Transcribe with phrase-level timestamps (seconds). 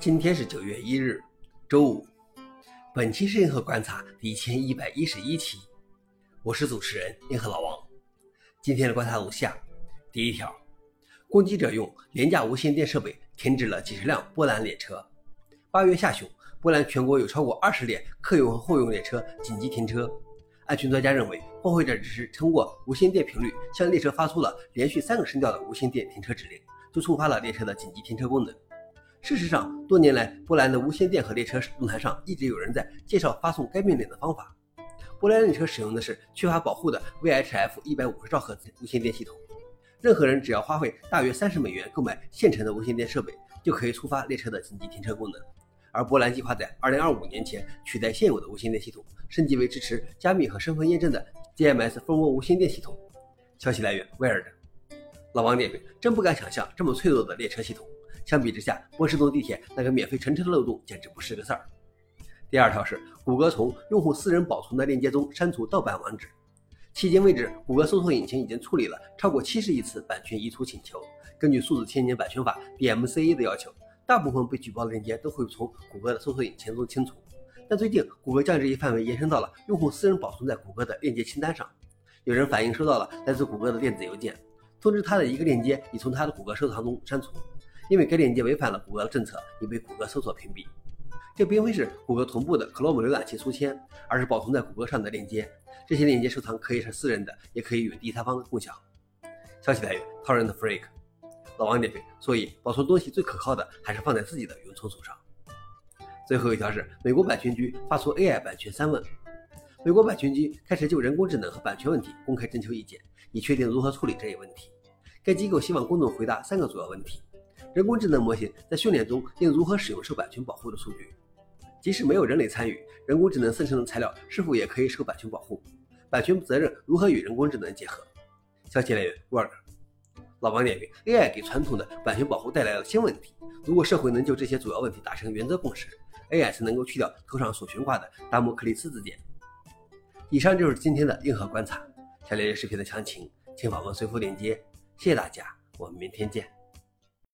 [0.00, 1.22] 今天是九月一日，
[1.68, 2.06] 周五。
[2.94, 5.58] 本期是银河观察第一千一百一十一期，
[6.42, 7.78] 我是主持人银河老王。
[8.62, 9.54] 今天的观察如下：
[10.10, 10.50] 第一条，
[11.28, 15.06] 攻击者用廉价无线电设备停止了几十辆波兰列车。
[15.70, 16.26] 八月下旬，
[16.62, 20.10] 波兰全国有超过二十列客运和货运列车紧急停车。
[20.64, 26.58] 安全专家认为，破坏者只是通过无线电频率向列车发出了连续三个声调的无线电停车指令，
[26.90, 28.56] 就触发了列车的紧急停车功能。
[29.22, 34.56] 事实上，多年来，波兰的无线电和列车论坛上一直有人在介绍发送该命令的方法。
[35.20, 39.36] 波兰列车使用的是缺乏保护的 VHF 一百五十兆赫兹无线电系统。
[40.00, 45.40] 任何人只要花费大约三十美元购买现成的无线电设备，就可以触发列车的紧急停车功能。
[45.92, 51.24] 而波兰计划在二零二五年前取代现有的无线电系统，升级为支持加密和身份验证的
[51.56, 52.98] GMS 蜂窝无线电系统。
[53.58, 54.96] 消息来源：威尔的。
[55.34, 57.86] 老王点评：真不敢想象这么脆弱的列车系统。
[58.24, 61.68] 相比之下，波士顿地铁那个免费乘车的漏洞简直不是个事儿。
[62.50, 66.26] 第二条是，谷歌从用户私人保存的链接中删除盗版网址。
[66.94, 71.00] 迄今为止，谷歌搜索引擎已经处理了超过七十亿次版权移除请求。
[71.38, 73.72] 根据数字千年版权法 （DMCA） 的要求，
[74.04, 77.14] 大部分被举报的链接都会从谷歌的搜索引擎中清除。
[77.68, 81.64] 但最近，谷歌将这一范围延伸到了用户私人保存在谷歌的链接清单上。
[82.24, 84.36] 有人反映收到了来自谷歌的电子邮件，
[84.80, 87.30] 通知他的一个链接已从他的谷歌收藏中删除。
[87.90, 90.64] 因为该链接违反了谷歌的政策，已被谷歌搜索屏蔽。
[91.34, 93.76] 这并非是谷歌同步的 Chrome 浏览器书签，
[94.08, 95.50] 而是保存在谷歌上的链接。
[95.88, 98.72] 这些链接收藏可以是私人的，也可以与第三方共享。
[99.60, 100.82] 消息来源：Torrent Freak。
[101.58, 105.12] 老王点评：所以保存东西最可靠的还是放在自己的云存储上。
[106.28, 109.02] 最后一条是，美国版权局发出 AI 版权三问。
[109.84, 113.00] 美国版权局开始就人工智能和版权问题公开征求意见，
[113.32, 114.70] 以确定如何处理这一问题。
[115.24, 117.20] 该机构希望公众回答三个主要问题。
[117.74, 121.14] 人工智能模型在训练中应如何使用受版权保护的数据？
[121.80, 125.62] 即使没有人类参与，人工智能生成的材料是否也可以受版权保护？
[126.10, 128.04] 版权责任如何与人工智能结合？
[128.68, 129.50] 消息来源：Work。
[130.40, 133.34] 老王点评：AI 给传统的版权保护带来了新问题。
[133.64, 135.86] 如果社会能就这些主要问题达成原则共识
[136.30, 139.18] ，AI 才能够去掉头上所悬挂的达摩克利斯之剑。
[140.28, 141.86] 以上就是今天的硬核观察。
[142.28, 144.54] 想了解视频的详情，请访问随附链接。
[144.96, 145.44] 谢谢大家，
[145.78, 146.59] 我们明天见。